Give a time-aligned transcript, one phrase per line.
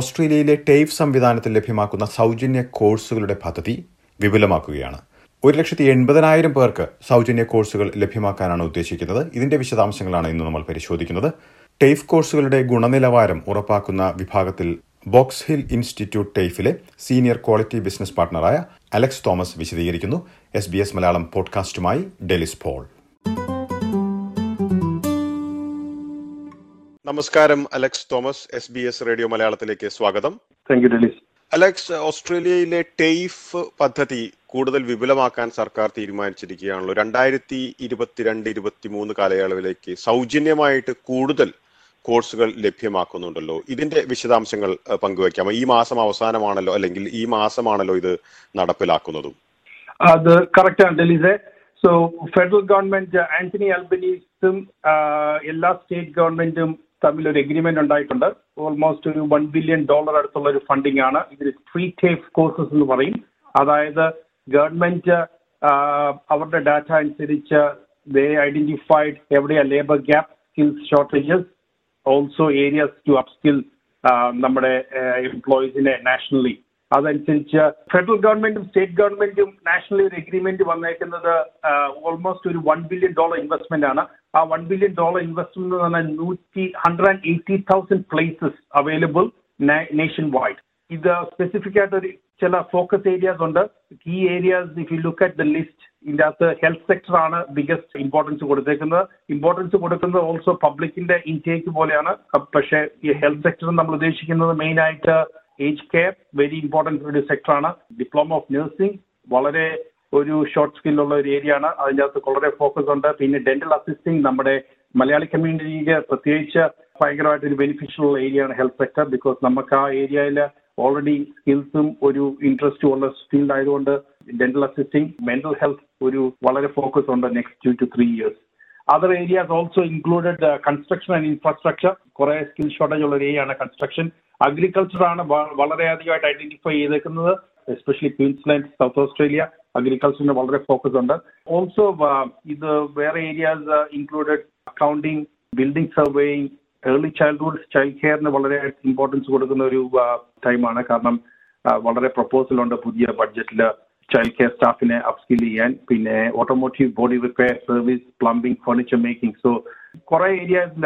[0.00, 3.84] ഓസ്ട്രേലിയയിലെ ടേഫ് സംവിധാനത്തിൽ ലഭ്യമാക്കുന്ന സൗജന്യ കോഴ്സുകളുടെ പദ്ധതി
[4.20, 4.98] വിപുലമാക്കുകയാണ്.
[5.44, 9.26] ഒരു ലക്ഷത്തി എൺപതിനായിരം പേർക്ക് സൗജന്യ കോഴ്സുകൾ ലഭ്യമാക്കാനാണ് ഉദ്ദേശിക്കുന്നത്.
[9.34, 11.32] ഇതിന്റെ വിശദാംശങ്ങളാണ് ഇന്ന് നമ്മൾ പരിശോധിക്കുന്നത്.
[11.82, 19.58] ടേഫ് കോഴ്സുകളുടെ ഗുണനിലവാരം ഉറപ്പാക്കുന്ന വിഭാഗത്തിൽ ബോക്സ് ഹിൽ ഇൻസ്റ്റിറ്റ്യൂട്ട് ടേഫിലെ സീനിയർ ക്വാളിറ്റി ബിസിനസ് പാർട്ണറായ അലക്സ് തോമസ്
[19.58, 20.26] വിശദീകരിക്കുന്നു.
[20.54, 22.86] എസ് ബി എസ് മലയാളം പോഡ്കാസ്റ്റുമായി ഡെലിസ് പോൾ.
[27.10, 30.32] നമസ്കാരം Alex Thomas S B S radio മലയാളത്തിലേക്ക് സ്വാഗതം.
[30.70, 31.16] താങ്ക് യു ഡെലിസ്
[31.52, 34.20] അലക്സ് ഓസ്ട്രേലിയയിലെ ടെയ്ഫ് പദ്ധതി
[34.52, 36.94] കൂടുതൽ വിപുലമാക്കാൻ സർക്കാർ തീരുമാനിച്ചിരിക്കുകയാണല്ലോ.
[37.00, 41.48] രണ്ടായിരത്തി ഇരുപത്തിരണ്ട് ഇരുപത്തി മൂന്ന് കാലയളവിലേക്ക് സൗജന്യമായിട്ട് കൂടുതൽ
[42.08, 43.56] കോഴ്സുകൾ ലഭ്യമാക്കുന്നുണ്ടല്ലോ.
[43.74, 44.72] ഇതിന്റെ വിശദാംശങ്ങൾ
[45.04, 48.12] പങ്കുവയ്ക്കാം ഈ മാസം അവസാനമാണല്ലോ അല്ലെങ്കിൽ ഈ മാസമാണല്ലോ ഇത്
[48.60, 49.34] നടപ്പിലാക്കുന്നതും?
[50.12, 51.34] അത് കറക്റ്റ് ആണ് ഡെലിസെ
[51.84, 51.90] സോ
[52.36, 54.56] ഫെഡറൽ ഗവൺമെന്റ് ആന്റണി അൽബനീസും
[55.54, 56.70] എല്ലാ സ്റ്റേറ്റ് ഗവൺമെന്റും
[57.04, 58.28] തമ്മിൽ ഒരു എഗ്രിമെന്റ് ഉണ്ടായിട്ടുണ്ട്.
[58.64, 61.20] ഓൾമോസ്റ്റ് ഒരു വൺ ബില്യൺ ഡോളർ അടുത്തുള്ള ഒരു ഫണ്ടിംഗ് ആണ്.
[61.34, 63.18] ഇതിൽ ഫ്രീ ടേഫ് കോഴ്സസ് എന്ന് പറയും.
[63.60, 64.04] അതായത്
[64.56, 65.16] ഗവൺമെന്റ്
[66.32, 67.60] അവരുടെ ഡാറ്റ അനുസരിച്ച്
[68.16, 71.48] ദേ ഐഡന്റിഫൈഡ് എവിടെയാ labour gap skills shortages
[72.06, 73.56] also areas to upskill
[74.44, 74.72] നമ്മുടെ
[75.30, 76.54] എംപ്ലോയീസിനെ നാഷണലി
[76.96, 77.62] അതനുസരിച്ച്
[77.92, 81.34] ഫെഡറൽ ഗവൺമെന്റും സ്റ്റേറ്റ് ഗവൺമെന്റും നാഷണലി ഒരു എഗ്രിമെന്റ് വന്നേക്കുന്നത്
[82.08, 84.02] ഓൾമോസ്റ്റ് ഒരു വൺ ബില്യൺ ഡോളർ ഇൻവെസ്റ്റ്മെന്റ് ആണ്.
[84.38, 89.24] ആ വൺ ബില്യൺ ഡോളർ ഇൻവെസ്റ്റ്മെന്റ് എന്ന് പറഞ്ഞാൽ നൂറ്റി hundred and eighty thousand places available
[90.38, 92.10] nationwide ഇത് സ്പെസിഫിക് ആയിട്ട് ഒരു
[92.42, 93.60] ചില ഫോക്കസ് ഏരിയാസ് ഉണ്ട്.
[94.02, 98.44] Key areas if you look at the list ഇതിന്റെ അകത്ത് ഹെൽത്ത് സെക്ടർ ആണ് ബിഗസ്റ്റ് ഇമ്പോർട്ടൻസ്
[98.50, 99.04] കൊടുത്തേക്കുന്നത്.
[99.34, 102.12] ഇമ്പോർട്ടൻസ് കൊടുക്കുന്നത് ഓൾസോ പബ്ലിക്കിന്റെ ഇൻടേക്ക് പോലെയാണ്.
[102.56, 105.16] പക്ഷേ ഈ ഹെൽത്ത് സെക്ടർ നമ്മൾ ഉദ്ദേശിക്കുന്നത് മെയിൻ ആയിട്ട്
[105.68, 108.98] ഏജ് കെയർ വെരി ഇമ്പോർട്ടന്റ് ഒരു സെക്ടറാണ് ഡിപ്ലോമ ഓഫ് നഴ്സിംഗ്
[109.34, 109.66] വളരെ
[110.12, 111.68] ഒരു ഷോർട്ട് സ്കില്ലുള്ള ഒരു ഏരിയ ആണ്.
[111.82, 113.08] അതിന്റെ അകത്ത് വളരെ ഫോക്കസ് ഉണ്ട്.
[113.18, 114.54] പിന്നെ ഡെന്റൽ അസിസ്റ്റിംഗ് നമ്മുടെ
[114.94, 116.62] മലയാളി കമ്മ്യൂണിറ്റിക്ക് പ്രത്യേകിച്ച്
[117.00, 120.38] ഭയങ്കരമായിട്ട് ഒരു ബെനിഫിഷ്യൽ ഉള്ള ഏരിയ ആണ് ഹെൽത്ത് സെക്ടർ ബിക്കോസ് നമുക്ക് ആ ഏരിയയിൽ
[120.78, 123.92] ഓൾറെഡി സ്കിൽസും ഒരു ഇൻട്രസ്റ്റും ഉള്ള ഫീൽഡ് ആയതുകൊണ്ട്
[124.40, 128.40] ഡെന്റൽ അസിസ്റ്റിംഗ് മെന്റൽ ഹെൽത്ത് ഒരു വളരെ ഫോക്കസ് ഉണ്ട് next two to three years
[128.94, 134.06] other areas also included construction and infrastructure കുറെ സ്കിൽ ഷോർട്ടേജ് ഉള്ള ഒരു ഏരിയ ആണ് കൺസ്ട്രക്ഷൻ
[134.40, 135.22] അഗ്രികൾച്ചർ ആണ്
[135.60, 137.32] വളരെയധികമായിട്ട് ഐഡന്റിഫൈ ചെയ്തേക്കുന്നത്.
[137.72, 139.42] എസ്പെഷ്യലി ക്വീൻസ്ലാൻഡ് സൗത്ത് ഓസ്ട്രേലിയ
[139.74, 141.16] അഗ്രികൾച്ചറിന് വളരെ ഫോക്കസ് ഉണ്ട്.
[141.48, 141.84] ഓൾസോ
[142.54, 145.22] ഇത് വേറെ areas included accounting
[145.56, 146.48] building surveying
[146.82, 149.80] early childhood child കെയറിന് വളരെ ഇമ്പോർട്ടൻസ് കൊടുക്കുന്ന ഒരു
[150.46, 151.16] ടൈമാണ് കാരണം
[151.64, 153.60] ആ, വളരെ പ്രപ്പോസൽ ഉണ്ട് പുതിയ ബഡ്ജറ്റിൽ
[154.10, 155.70] ചൈൽഡ് കെയർ സ്റ്റാഫിനെ അപ്സ്കിൽ ചെയ്യാൻ.
[155.88, 159.50] പിന്നെ automotive body repair service plumbing furniture making so
[160.10, 160.84] കുറെ ഏരിയാസിൽ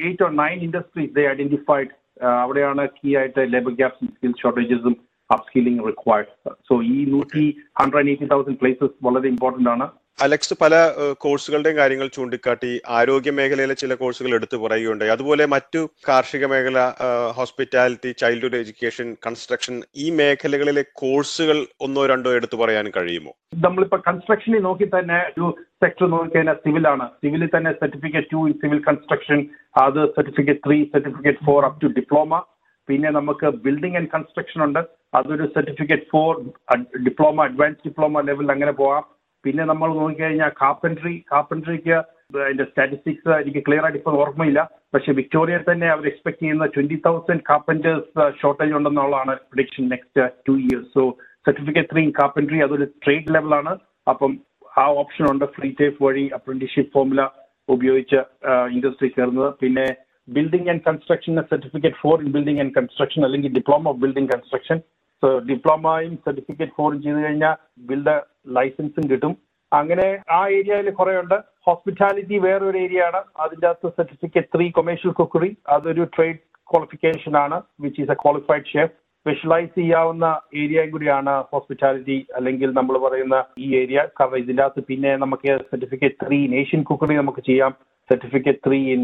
[0.00, 1.92] eight or nine industries they identified
[2.40, 4.94] അവിടെയാണ് കീ ആയിട്ട് ലേബർ ഗ്യാപ്സും സ്കിൽ ഷോർട്ടേജസും
[5.30, 6.32] അപ്സ്കില്ലിംഗ് റിക്വയർഡ്
[6.68, 7.44] സോ ഈ നൂറ്റി
[7.80, 9.86] ഹൺഡ്രഡ് എയ്റ്റി തൗസൻഡ് പ്ലേസസ് വളരെ ഇമ്പോർട്ടന്റ് ആണ്.
[10.24, 10.74] അലക്സ് പല
[11.22, 16.78] കോഴ്സുകളുടെയും കാര്യങ്ങൾ ചൂണ്ടിക്കാട്ടി ആരോഗ്യ മേഖലയിലെ ചില കോഴ്സുകൾ എടുത്തു പറയുകയുണ്ടായി അതുപോലെ മറ്റു കാർഷിക മേഖല
[17.38, 23.32] ഹോസ്പിറ്റാലിറ്റി ചൈൽഡ്ഹുഡ് എഡ്യൂക്കേഷൻ കൺസ്ട്രക്ഷൻ ഈ മേഖലകളിലെ കോഴ്സുകൾ ഒന്നോ രണ്ടോ എടുത്തു പറയാൻ കഴിയുമോ?
[23.66, 25.46] നമ്മളിപ്പോ കൺസ്ട്രക്ഷനിൽ നോക്കി തന്നെ ഒരു
[25.84, 27.08] സെക്ടർ നോക്കിക്കഴിഞ്ഞാൽ സിവിൽ ആണ്.
[27.22, 29.40] സിവിലിൽ തന്നെ certificate two in civil construction
[29.86, 32.40] അത് certificate three certificate four up to diploma
[32.88, 34.80] പിന്നെ നമുക്ക് ബിൽഡിംഗ് ആൻഡ് കൺസ്ട്രക്ഷൻ ഉണ്ട്.
[35.18, 36.30] അതൊരു certificate four
[37.06, 39.04] diploma advance diploma ലെവലിൽ അങ്ങനെ പോവാം.
[39.44, 41.96] പിന്നെ നമ്മൾ നോക്കിക്കഴിഞ്ഞാൽ കാപ്പൻട്രി കാപ്പൻട്രിക്ക്
[42.44, 44.60] അതിന്റെ സ്റ്റാറ്റിസ്റ്റിക്സ് എനിക്ക് ക്ലിയർ ആയിട്ട് ഇപ്പോൾ ഓർമ്മയില്ല.
[44.94, 50.90] പക്ഷെ വിക്ടോറിയയിൽ തന്നെ അവർ എക്സ്പെക്ട് ചെയ്യുന്ന twenty thousand carpenters shortage ഉണ്ടെന്നുള്ളതാണ് prediction next two years
[50.96, 51.02] so
[51.46, 53.72] certificate three carpentry അതൊരു ട്രേഡ് ലെവലാണ്
[54.12, 54.32] അപ്പം
[54.82, 57.22] ആ ഓപ്ഷൻ ഉണ്ട് ഫ്രീ ടൈപ്പ് വഴി അപ്രന്റീഷിപ്പ് ഫോമുല
[57.68, 58.20] ഉപയോഗിച്ച്
[58.74, 59.86] ഇൻഡസ്ട്രി കയറുന്നത് പിന്നെ
[60.28, 64.78] building and construction certificate four in building and construction അല്ലെങ്കിൽ diploma of building construction
[65.22, 67.54] so ഡിപ്ലോമയും certificate ഫോറും ചെയ്ത് കഴിഞ്ഞാൽ
[67.90, 68.18] ബിൽഡർ
[68.56, 69.34] ലൈസൻസും കിട്ടും.
[69.72, 71.36] അങ്ങനെ ആ ഏരിയയിൽ കുറെ ഉണ്ട്
[71.66, 78.00] ഹോസ്പിറ്റാലിറ്റി വേറൊരു ഏരിയ ആണ് അതിന്റെ അകത്ത് സർട്ടിഫിക്കറ്റ് ത്രീ കൊമേഴ്ഷ്യൽ കുക്കറി അതൊരു ട്രേഡ് ക്വാളിഫിക്കേഷൻ ആണ് which
[78.02, 78.94] is a qualified chef
[79.26, 80.26] specialise ചെയ്യാവുന്ന
[80.62, 84.00] ഏരിയയും കൂടിയാണ് ഹോസ്പിറ്റാലിറ്റി അല്ലെങ്കിൽ നമ്മൾ പറയുന്ന ഈ ഏരിയ.
[84.18, 87.74] കാരണം ഇതിന്റെ അകത്ത് പിന്നെ നമുക്ക് സർട്ടിഫിക്കറ്റ് ത്രീ ഏഷ്യൻ കുക്കറി നമുക്ക് ചെയ്യാം.
[88.10, 89.02] Certificate three in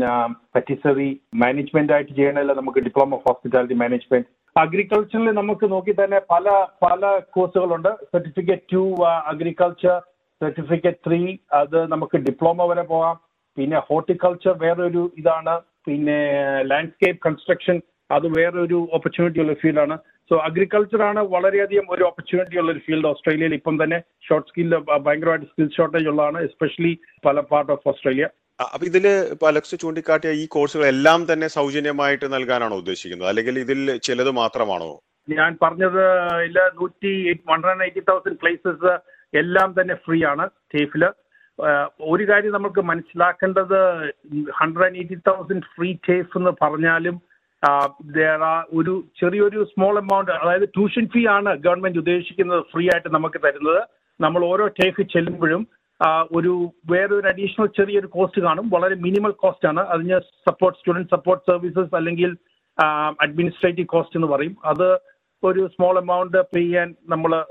[0.55, 1.09] patisserie
[1.43, 6.47] management ആയിട്ട് ചെയ്യണമല്ല നമുക്ക് ഡിപ്ലോമ ഓഫ് ഹോസ്പിറ്റാലിറ്റി മാനേജ്മെന്റ് അഗ്രികൾച്ചറിൽ നമുക്ക് നോക്കി തന്നെ പല
[6.85, 8.83] പല കോഴ്സുകളുണ്ട് certificate two
[9.33, 9.97] agriculture
[10.41, 11.21] certificate three
[11.61, 13.17] അത് നമുക്ക് ഡിപ്ലോമ വരെ പോകാം.
[13.57, 15.55] പിന്നെ ഹോർട്ടിക്കൾച്ചർ വേറൊരു ഇതാണ്.
[15.87, 16.19] പിന്നെ
[16.71, 17.77] ലാൻഡ്സ്കേപ്പ് കൺസ്ട്രക്ഷൻ
[18.17, 19.97] അത് വേറൊരു ഓപ്പർച്യൂണിറ്റി ഉള്ള ഫീൽഡാണ്
[20.31, 23.99] സോ അഗ്രികൾച്ചർ ആണ് വളരെയധികം ഒരു ഓപ്പർച്യൂണിറ്റി ഉള്ള ഒരു ഫീൽഡ് ഓസ്ട്രേലിയയിൽ ഇപ്പം തന്നെ.
[24.27, 24.71] ഷോർട്ട് സ്കിൽ
[25.07, 26.93] ഭയങ്കരമായിട്ട് സ്കിൽ ഷോർട്ടേജ് ഉള്ളതാണ് എസ്പെഷ്യലി
[27.27, 28.27] പല പാർട്ട് ഓഫ് ഓസ്ട്രേലിയ.
[28.73, 33.29] അപ്പൊ ഇതിൽ ഇപ്പൊ അലക്സ് ചൂണ്ടിക്കാട്ടിയ ഈ കോഴ്സുകൾ എല്ലാം തന്നെ സൗജന്യമായിട്ട് നൽകാനാണോ ഉദ്ദേശിക്കുന്നത്?
[33.29, 34.91] അല്ലെങ്കിൽ ഇതിൽ ചിലത് മാത്രമാണോ?
[35.29, 36.03] ഞാൻ പറഞ്ഞത്
[36.47, 38.93] ഇല്ല നൂറ്റി one hundred eighty thousand places
[39.43, 41.05] എല്ലാം തന്നെ ഫ്രീ ആണ് ടേഫിൽ
[42.13, 43.79] ഒരു കാര്യം നമുക്ക് മനസ്സിലാക്കേണ്ടത്
[44.61, 47.19] hundred and eighty thousand free TAFE എന്ന് പറഞ്ഞാലും
[48.79, 53.83] ഒരു ചെറിയൊരു സ്മോൾ എമൗണ്ട് അതായത് ട്യൂഷൻ ഫീ ആണ് ഗവൺമെന്റ് ഉദ്ദേശിക്കുന്നത് ഫ്രീ ആയിട്ട് നമുക്ക് തരുന്നത്.
[54.21, 55.63] നമ്മൾ ഓരോ ടേഫ് ചെല്ലുമ്പോഴും
[56.11, 58.71] ഒരു വേറൊരു അഡീഷണൽ ചെറിയൊരു കോസ്റ്റ് കാണും.
[58.71, 59.81] വളരെ മിനിമൽ കോസ്റ്റ് ആണ്.
[59.81, 62.37] അതിന് സപ്പോർട്ട് സ്റ്റുഡന്റ് സപ്പോർട്ട് സർവീസസ് അല്ലെങ്കിൽ
[63.21, 64.57] അഡ്മിനിസ്ട്രേറ്റീവ് കോസ്റ്റ് എന്ന് പറയും.
[64.65, 64.99] അത്
[65.45, 67.45] ഒരു സ്മോൾ എമൗണ്ട് പേ ചെയ്യാൻ നമ്മൾ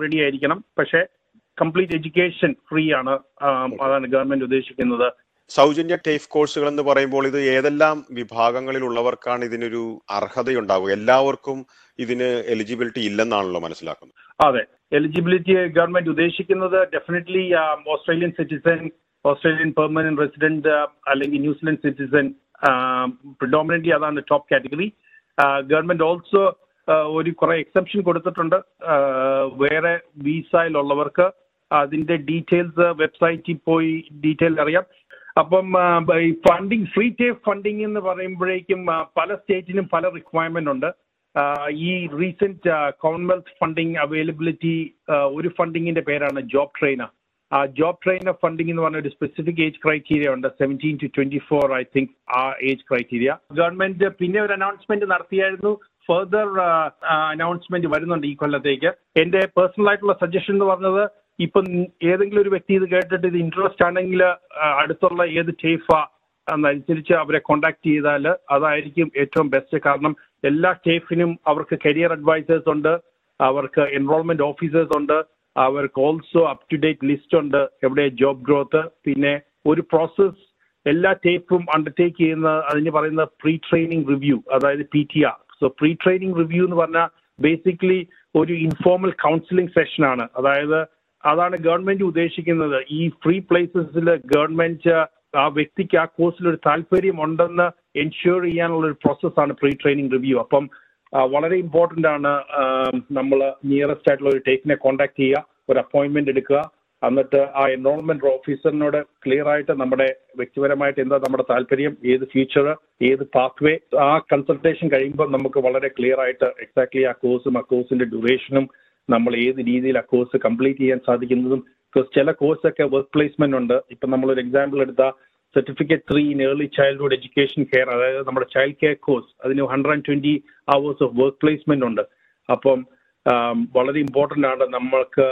[0.00, 0.64] റെഡി ആയിരിക്കണം.
[0.78, 1.04] പക്ഷേ
[1.60, 3.18] കംപ്ലീറ്റ് എഡ്യൂക്കേഷൻ ഫ്രീ ആണ്
[3.82, 5.12] അതാണ് ഗവൺമെന്റ് ഉദ്ദേശിക്കുന്നത്.
[5.48, 10.92] സൗജന്യ ടേഫ് കോഴ്സുകൾ എന്ന് പറയുമ്പോൾ ഇത് ഏതെല്ലാം വിഭാഗങ്ങളിലുള്ളവർക്കാണ് ഇതിനൊരു അർഹതയുണ്ടാവുക?
[10.92, 11.66] എല്ലാവർക്കും
[11.98, 14.46] ഇതിന് എലിജിബിലിറ്റി ഇല്ലെന്നാണല്ലോ മനസ്സിലാക്കുന്നത്.
[14.46, 14.64] അതെ.
[14.98, 17.44] എലിജിബിലിറ്റി ഗവൺമെന്റ് ഉദ്ദേശിക്കുന്നത് definitely
[17.94, 18.80] Australian citizen
[19.24, 20.74] Australian permanent resident
[21.12, 22.26] അല്ലെങ്കിൽ ന്യൂസിലൻഡ് സിറ്റിസൺ
[23.38, 24.88] പ്രിഡോമിനന്റ്ലി അതാണ് ടോപ്പ് കാറ്റഗറി
[25.70, 26.42] ഗവൺമെന്റ് ഓൾസോ
[27.18, 28.58] ഒരു കുറെ എക്സെപ്ഷൻ കൊടുത്തിട്ടുണ്ട്.
[29.62, 29.94] വേറെ
[30.26, 31.26] വിസയിലുള്ളവർക്ക്
[31.70, 33.94] അതിന്റെ ഡീറ്റെയിൽസ് വെബ്സൈറ്റിൽ പോയി
[34.24, 34.84] ഡീറ്റെയിൽ അറിയാം.
[35.40, 35.66] അപ്പം
[36.26, 38.82] ഈ ഫണ്ടിങ് ഫ്രീ ടേഫ് ഫണ്ടിങ് എന്ന് പറയുമ്പോഴേക്കും
[39.18, 40.90] പല സ്റ്റേറ്റിനും പല റിക്വയർമെന്റ് ഉണ്ട്.
[41.86, 41.90] ഈ
[42.20, 42.72] റീസെന്റ്
[43.04, 44.74] കോമൺവെൽത്ത് ഫണ്ടിങ് അവൈലബിലിറ്റി
[45.38, 47.10] ഒരു ഫണ്ടിങ്ങിന്റെ പേരാണ് ജോബ് ട്രെയിനർ
[47.52, 50.48] ആ ജോബ് ട്രെയിനർ ഫണ്ടിങ് എന്ന് പറഞ്ഞ ഒരു സ്പെസിഫിക് ഏജ് ക്രൈറ്റീരിയ ഉണ്ട്.
[50.60, 55.72] Seventeen to twenty four I think ആ ഏജ് ക്രൈറ്റീരിയ ഗവൺമെന്റ് പിന്നെ ഒരു അനൗൺസ്മെന്റ് നടത്തിയായിരുന്നു.
[56.08, 56.48] ഫെർദർ
[57.34, 58.90] അനൗൺസ്മെന്റ് വരുന്നുണ്ട് ഈ കൊല്ലത്തേക്ക്.
[59.22, 61.04] എന്റെ പേഴ്സണൽ ആയിട്ടുള്ള സജഷൻ എന്ന് പറഞ്ഞത്
[61.46, 61.66] ഇപ്പം
[62.10, 64.20] ഏതെങ്കിലും ഒരു വ്യക്തി ഇത് കേട്ടിട്ട് ഇത് ഇൻട്രസ്റ്റ് ആണെങ്കിൽ
[64.80, 66.00] അടുത്തുള്ള ഏത് ടേഫാ
[66.52, 72.92] എന്നനുസരിച്ച് അവരെ കോണ്ടാക്ട് ചെയ്താൽ അതായിരിക്കും ഏറ്റവും ബെസ്റ്റ് കാരണം എല്ലാ സ്റ്റേഫിനും അവർക്ക് കരിയർ അഡ്വൈസേഴ്സ് ഉണ്ട്
[73.40, 75.18] അവർക്ക് എൻറോൾമെന്റ് ഓഫീസേഴ്സ് ഉണ്ട്
[75.56, 79.34] അവർക്ക് also up to date list ഉണ്ട് എവിടെ ജോബ് ഗ്രോത്ത് പിന്നെ
[79.66, 80.40] ഒരു പ്രോസസ്
[80.86, 85.90] എല്ലാ ടേപ്പും അണ്ടർടേക്ക് ചെയ്യുന്ന അതിന് പറയുന്ന പ്രീ ട്രെയിനിങ് റിവ്യൂ അതായത് P T R so pre
[86.04, 87.08] training review എന്ന് പറഞ്ഞാൽ
[87.40, 88.00] ബേസിക്കലി
[88.34, 90.28] ഒരു ഇൻഫോർമൽ കൗൺസിലിംഗ് സെഷൻ ആണ്.
[90.36, 90.78] അതായത്
[91.24, 92.78] അതാണ് ഗവൺമെന്റ് ഉദ്ദേശിക്കുന്നത്.
[92.90, 94.94] ഈ ഫ്രീ പ്ലേസസിൽ ഗവൺമെന്റ്
[95.34, 97.66] ആ വ്യക്തിക്ക് ആ കോഴ്സിൽ ഒരു താല്പര്യം ഉണ്ടെന്ന്
[97.96, 100.64] എൻഷുർ ചെയ്യാനുള്ള ഒരു പ്രോസസ്സാണ് പ്രീ ട്രെയിനിങ് റിവ്യൂ അപ്പം
[101.28, 102.32] വളരെ ഇമ്പോർട്ടന്റ് ആണ്
[103.12, 106.60] നമ്മൾ നിയറസ്റ്റ് ആയിട്ടുള്ള ഒരു ടേക്കിനെ കോൺടാക്ട് ചെയ്യുക ഒരു അപ്പോയിന്റ്മെന്റ് എടുക്കുക.
[107.02, 112.66] എന്നിട്ട് ആ എൻറോൾമെന്റ് ഓഫീസറിനോട് ക്ലിയർ ആയിട്ട് നമ്മുടെ വ്യക്തിപരമായിട്ട് എന്താ നമ്മുടെ താല്പര്യം ഏത് ഫ്യൂച്ചർ
[113.02, 118.66] ഏത് പാത്വേ ആ കൺസൾട്ടേഷൻ കഴിയുമ്പോൾ നമുക്ക് വളരെ ക്ലിയർ ആയിട്ട് എക്സാക്ട്ലി ആ കോഴ്സും ആ കോഴ്സിന്റെ ഡ്യൂറേഷനും
[119.08, 121.62] നമ്മൾ ഏത് രീതിയിൽ ആ കോഴ്സ് കംപ്ലീറ്റ് ചെയ്യാൻ സാധിക്കുന്നതും
[121.94, 123.74] ബിക്കോസ് ചില കോഴ്സൊക്കെ വർക്ക് പ്ലേസ്മെന്റ് ഉണ്ട്.
[123.94, 125.02] ഇപ്പം നമ്മളൊരു എക്സാമ്പിൾ എടുത്ത
[125.56, 130.06] certificate three in early childhood education care അതായത് നമ്മുടെ ചൈൽഡ് കെയർ കോഴ്സ് അതിന് hundred and
[130.08, 130.32] twenty
[130.74, 132.02] hours of work placement ഉണ്ട്.
[132.48, 132.80] അപ്പം
[133.76, 135.26] വളരെ ഇമ്പോർട്ടന്റ് ആണ് നമ്മൾക്ക്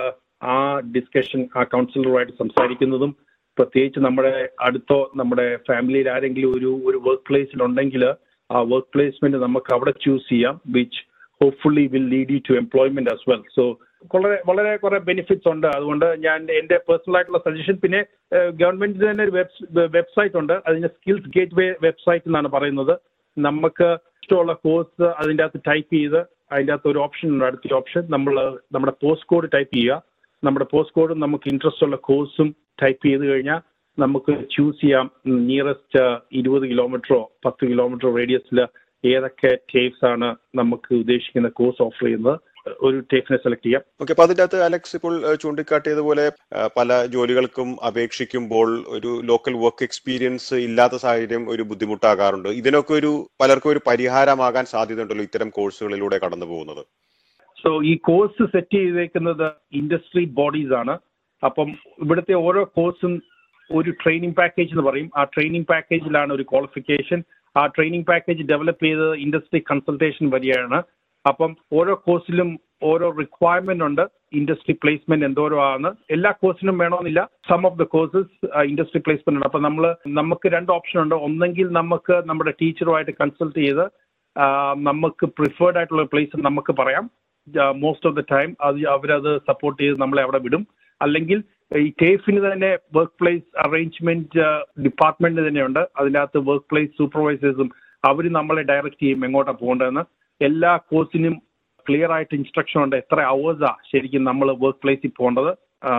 [0.55, 0.57] ആ
[0.97, 3.13] ഡിസ്കഷൻ ആ കൗൺസിലറുമായിട്ട് സംസാരിക്കുന്നതും
[3.59, 4.33] പ്രത്യേകിച്ച് നമ്മുടെ
[4.67, 8.05] അടുത്തോ നമ്മുടെ ഫാമിലിയിൽ ആരെങ്കിലും ഒരു ഒരു വർക്ക് പ്ലേസിൽ ഉണ്ടെങ്കിൽ
[8.51, 11.03] ആ വർക്ക് പ്ലേസ്മെന്റ് നമുക്ക് അവിടെ ചൂസ് ചെയ്യാം which
[11.41, 13.65] hopefully will lead you to employment as well so
[14.15, 15.67] വളരെ വളരെ കുറെ ബെനിഫിറ്റ്സ് ഉണ്ട്.
[15.77, 18.01] അതുകൊണ്ട് ഞാൻ എന്റെ പേഴ്സണൽ ആയിട്ടുള്ള സജഷൻ പിന്നെ
[18.61, 19.35] ഗവൺമെന്റിന് തന്നെ ഒരു
[19.97, 20.55] വെബ്സൈറ്റ് ഉണ്ട്.
[20.67, 22.95] അതിന്റെ സ്കിൽസ് ഗേറ്റ് വേ വെബ്സൈറ്റ് എന്നാണ് പറയുന്നത്.
[23.37, 23.89] നമുക്ക്
[24.23, 26.21] ഇഷ്ടമുള്ള കോഴ്സ് അതിന്റെ അകത്ത് ടൈപ്പ് ചെയ്ത്
[26.53, 27.45] അതിന്റെ അകത്ത് ഒരു ഓപ്ഷൻ ഉണ്ട്.
[27.45, 28.35] അടുത്ത ഓപ്ഷൻ നമ്മൾ
[28.75, 30.03] നമ്മുടെ പോസ്റ്റ് കോഡ് ടൈപ്പ് ചെയ്യുക.
[30.45, 32.49] നമ്മുടെ പോസ്റ്റ് കോഡും നമുക്ക് ഇൻട്രസ്റ്റ് ഉള്ള കോഴ്സും
[32.83, 33.61] ടൈപ്പ് ചെയ്ത് കഴിഞ്ഞാൽ
[33.99, 35.07] നമുക്ക് ചൂസ് ചെയ്യാം.
[35.27, 36.03] നിയറസ്റ്റ്
[36.41, 38.61] ഇരുപത് കിലോമീറ്ററോ പത്ത് കിലോമീറ്ററോ റേഡിയസിൽ
[39.05, 42.39] ഏതൊക്കെ ടേപ്സ് ആണ് നമുക്ക് ഉദ്ദേശിക്കുന്ന കോഴ്സ് ഓഫർ ചെയ്യുന്നത്.
[42.67, 43.83] ഒരു ടേക്കിനെ സെലക്ട് ചെയ്യാം.
[44.01, 46.25] ഓക്കെ അപ്പൊ അതിന്റെ അകത്ത് അലക്സ് ഇപ്പോൾ ചൂണ്ടിക്കാട്ടിയതുപോലെ
[46.77, 52.49] പല ജോലികൾക്കും അപേക്ഷിക്കുമ്പോൾ ഒരു ലോക്കൽ വർക്ക് എക്സ്പീരിയൻസ് ഇല്ലാത്ത സാഹചര്യം ഒരു ബുദ്ധിമുട്ടാകാറുണ്ട്.
[52.49, 53.13] ഇതിനൊക്കെ ഒരു
[53.43, 56.83] പലർക്കും ഒരു പരിഹാരമാകാൻ സാധ്യതയുണ്ടല്ലോ ഇത്തരം കോഴ്സുകളിലൂടെ കടന്നു പോകുന്നത്?
[57.63, 60.99] സോ ഈ കോഴ്സ് സെറ്റ് ചെയ്തേക്കുന്നത് ഇൻഡസ്ട്രി ബോഡീസ് ആണ്.
[61.45, 61.69] അപ്പം
[62.05, 63.23] ഇവിടുത്തെ ഓരോ കോഴ്സും
[63.71, 65.11] ഒരു ട്രെയിനിങ് പാക്കേജ് എന്ന് പറയും.
[65.17, 67.23] ആ ട്രെയിനിങ് പാക്കേജിലാണ് ഒരു ക്വാളിഫിക്കേഷൻ.
[67.57, 70.83] ആ ട്രെയിനിങ് പാക്കേജ് ഡെവലപ്പ് ചെയ്തത് ഇൻഡസ്ട്രി കൺസൾട്ടേഷൻ വഴിയാണ്.
[71.31, 72.49] അപ്പം ഓരോ കോഴ്സിലും
[72.91, 74.03] ഓരോ റിക്വയർമെന്റ് ഉണ്ട്.
[74.39, 77.29] ഇൻഡസ്ട്രി പ്ലേസ്മെന്റ് എന്തോരോ ആണ് എല്ലാ കോഴ്സിനും വേണമെന്നില്ല.
[77.49, 79.47] Some of the courses industry placement ഉണ്ട്.
[79.47, 79.85] അപ്പൊ നമ്മൾ
[80.21, 81.15] നമുക്ക് രണ്ട് ഓപ്ഷൻ ഉണ്ട്.
[81.27, 83.85] ഒന്നെങ്കിൽ നമുക്ക് നമ്മുടെ ടീച്ചറുമായിട്ട് കൺസൾട്ട് ചെയ്ത്
[84.91, 87.05] നമുക്ക് പ്രിഫേർഡ് ആയിട്ടുള്ള പ്ലേസ് നമുക്ക് പറയാം.
[87.83, 90.65] മോസ്റ്റ് ഓഫ് ദ ടൈം അത് അവരത് സപ്പോർട്ട് ചെയ്ത് നമ്മളെ അവിടെ വിടും.
[91.01, 91.39] അല്ലെങ്കിൽ
[91.79, 94.43] ഈ ടേഫിന് തന്നെ വർക്ക് പ്ലേസ് അറേഞ്ച്മെന്റ്
[94.85, 95.83] ഡിപ്പാർട്ട്മെന്റ് തന്നെയുണ്ട്.
[96.01, 97.71] അതിനകത്ത് വർക്ക് പ്ലേസ് സൂപ്പർവൈസേഴ്സും
[98.05, 100.05] അവർ നമ്മളെ ഡയറക്റ്റ് ചെയ്യും എങ്ങോട്ടാണ് പോകേണ്ടതെന്ന്.
[100.43, 101.35] എല്ലാ കോഴ്സിനും
[101.89, 102.97] ക്ലിയർ ആയിട്ട് ഇൻസ്ട്രക്ഷൻ ഉണ്ട്.
[102.97, 105.53] എത്ര അവേഴ്സാ ശരിക്കും നമ്മൾ വർക്ക് പ്ലേസിൽ പോകേണ്ടത്.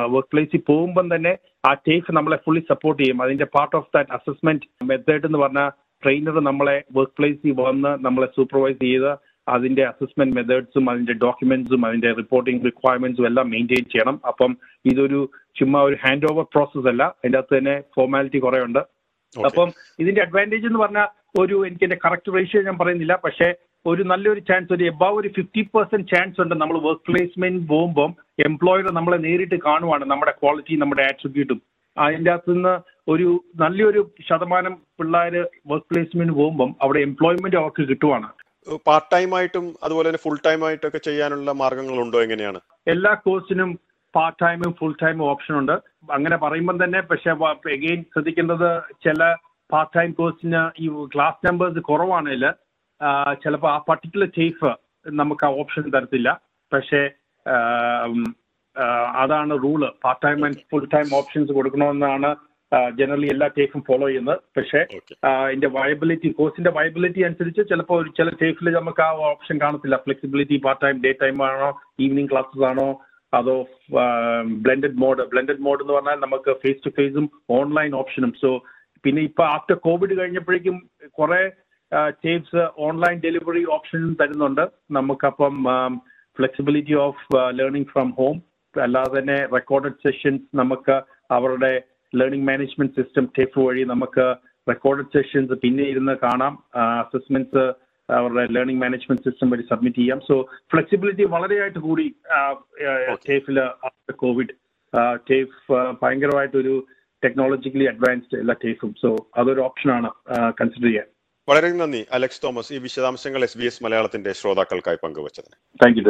[0.09, 1.37] വർക്ക് പ്ലേസിൽ പോകുമ്പം തന്നെ
[1.69, 3.21] ആ ടേഫ് നമ്മളെ ഫുള്ളി സപ്പോർട്ട് ചെയ്യും.
[3.21, 5.69] അതിന്റെ part of that assessment method എന്ന് പറഞ്ഞാൽ
[6.03, 9.11] ട്രെയിനർ നമ്മളെ വർക്ക് പ്ലേസിൽ വന്ന് നമ്മളെ സൂപ്പർവൈസ് ചെയ്ത്
[9.47, 14.21] അതിന്റെ അസസ്മെന്റ് മെത്തേഡ്സും അതിന്റെ ഡോക്യുമെന്റ്സും അതിന്റെ റിപ്പോർട്ടിംഗ് റിക്വയർമെന്റ്സും എല്ലാം മെയിന്റെയിൻ ചെയ്യണം.
[14.27, 17.03] അപ്പം ഇതൊരു ചുമ്മാ ഒരു ഹാൻഡ് ഓവർ പ്രോസസ് അല്ല.
[17.03, 18.79] അതിന്റെ അകത്ത് തന്നെ ഫോർമാലിറ്റി കുറെ ഉണ്ട്.
[19.45, 19.69] അപ്പം
[19.99, 21.07] ഇതിന്റെ അഡ്വാന്റേജ് എന്ന് പറഞ്ഞാൽ
[21.39, 23.19] ഒരു എനിക്ക് എന്റെ കറക്റ്റ് റേഷ്യോ ഞാൻ പറയുന്നില്ല.
[23.23, 23.53] പക്ഷേ
[23.85, 28.09] ഒരു നല്ലൊരു ചാൻസ് ഒരു എബവ് ഒരു ഫിഫ്റ്റി പെർസെന്റ് ചാൻസ് ഉണ്ട് നമ്മൾ വർക്ക് പ്ലേസ്മെന്റ് പോകുമ്പോൾ
[28.49, 31.59] എംപ്ലോയർ നമ്മളെ നേരിട്ട് കാണുവാണ് നമ്മുടെ ക്വാളിറ്റി നമ്മുടെ ആട്രിബ്യൂട്ടും
[31.97, 32.75] അതിന്റെ അകത്ത് നിന്ന്
[33.13, 33.27] ഒരു
[33.63, 35.35] നല്ലൊരു ശതമാനം പിള്ളേർ
[35.71, 38.29] വർക്ക് പ്ലേസ്മെന്റ് പോകുമ്പം അവിടെ എംപ്ലോയ്മെന്റ് അവർക്ക് കിട്ടുവാണ്.
[38.87, 42.59] പാർട്ട് ടൈം ആയിട്ടും അതുപോലെ തന്നെ ഫുൾ ടൈം ആയിട്ടൊക്കെ ചെയ്യാനുള്ള മാർഗങ്ങളുണ്ടോ എങ്ങനെയാണ്?
[42.93, 43.71] എല്ലാ കോഴ്സിനും
[44.13, 45.75] പാർട്ട് ടൈമും ഫുൾ ടൈമും ഓപ്ഷൻ ഉണ്ട്.
[46.15, 47.31] അങ്ങനെ പറയുമ്പം തന്നെ പക്ഷെ
[47.77, 48.69] എഗെയിൻ ശ്രദ്ധിക്കേണ്ടത്
[49.05, 49.23] ചില
[49.69, 52.45] പാർട്ട് ടൈം കോഴ്സിന് ഈ ക്ലാസ് നമ്പേഴ്സ് കുറവാണെങ്കിൽ
[53.43, 54.71] ചിലപ്പോൾ ആ പർട്ടിക്കുലർ ചീഫ്
[55.19, 56.29] നമുക്ക് ആ ഓപ്ഷൻ തരത്തില്ല.
[56.71, 57.01] പക്ഷേ
[59.23, 62.29] അതാണ് rule part time and full time options കൊടുക്കണമെന്നാണ്
[62.99, 64.39] generally എല്ലാ ടേഫും ഫോളോ ചെയ്യുന്നത്.
[64.57, 64.79] പക്ഷേ
[65.49, 69.97] ഇതിന്റെ വയബിലിറ്റി കോഴ്സിന്റെ വയബിലിറ്റി അനുസരിച്ച് ചിലപ്പോൾ ചില ടേഫിൽ നമുക്ക് ആ ഓപ്ഷൻ കാണത്തില്ല.
[70.05, 71.69] Flexibility part time day time ആണോ
[72.05, 72.87] ഈവനിങ് ക്ലാസ്സസ് ആണോ
[73.33, 73.55] അതോ
[74.65, 77.27] ബ്ലെൻഡഡ് മോഡ് ബ്ലെൻഡഡ് മോഡ് എന്ന് പറഞ്ഞാൽ നമുക്ക് ഫേസ് ടു ഫേസും
[77.59, 78.49] ഓൺലൈൻ ഓപ്ഷനും സോ
[79.05, 80.75] പിന്നെ ഇപ്പൊ ആഫ്റ്റർ കോവിഡ് കഴിഞ്ഞപ്പോഴേക്കും
[81.19, 81.41] കുറെ
[82.25, 84.65] ടേപ്സ് ഓൺലൈൻ ഡെലിവറി ഓപ്ഷനും തരുന്നുണ്ട്.
[84.91, 85.55] നമുക്കപ്പം
[86.37, 87.25] flexibility of
[87.59, 88.37] learning from home
[88.75, 90.95] അല്ലാതെ തന്നെ റെക്കോർഡഡ് സെഷൻസ് നമുക്ക്
[91.31, 91.73] അവരുടെ
[92.19, 94.25] ലേണിംഗ് മാനേജ്മെന്റ് സിസ്റ്റം ടേഫ് വഴി നമുക്ക്
[94.67, 96.53] റെക്കോർഡഡ് സെഷൻസ് പിന്നെ ഇരുന്ന് കാണാം.
[97.03, 97.65] അസസ്മെന്റ്സ്
[98.09, 100.19] അവരുടെ ലേണിംഗ് മാനേജ്മെന്റ് സിസ്റ്റം വഴി സബ്മിറ്റ് ചെയ്യാം.
[100.29, 100.35] സോ
[100.71, 102.05] ഫ്ലെക്സിബിലിറ്റി വളരെയായിട്ട് കൂടി
[103.29, 104.53] ടേഫിൽ ആഫ്റ്റർ കോവിഡ്
[105.29, 105.57] ടേഫ്
[106.01, 106.75] ഭയങ്കരമായിട്ടൊരു
[107.23, 109.09] ടെക്നോളജിക്കലി അഡ്വാൻസ്ഡ് എല്ലാ ടേഫും സോ
[109.41, 110.09] അതൊരു ഓപ്ഷനാണ്
[110.59, 111.07] കൺസിഡർ ചെയ്യാൻ.
[111.47, 115.55] വളരെ നന്ദി അലക്സ് തോമസ് ഈ വിശദാംശങ്ങൾ എസ് ബി എസ് മലയാളത്തിന്റെ ശ്രോതാക്കൾക്കായി പങ്കുവച്ചതിന്.
[115.83, 116.03] Thank you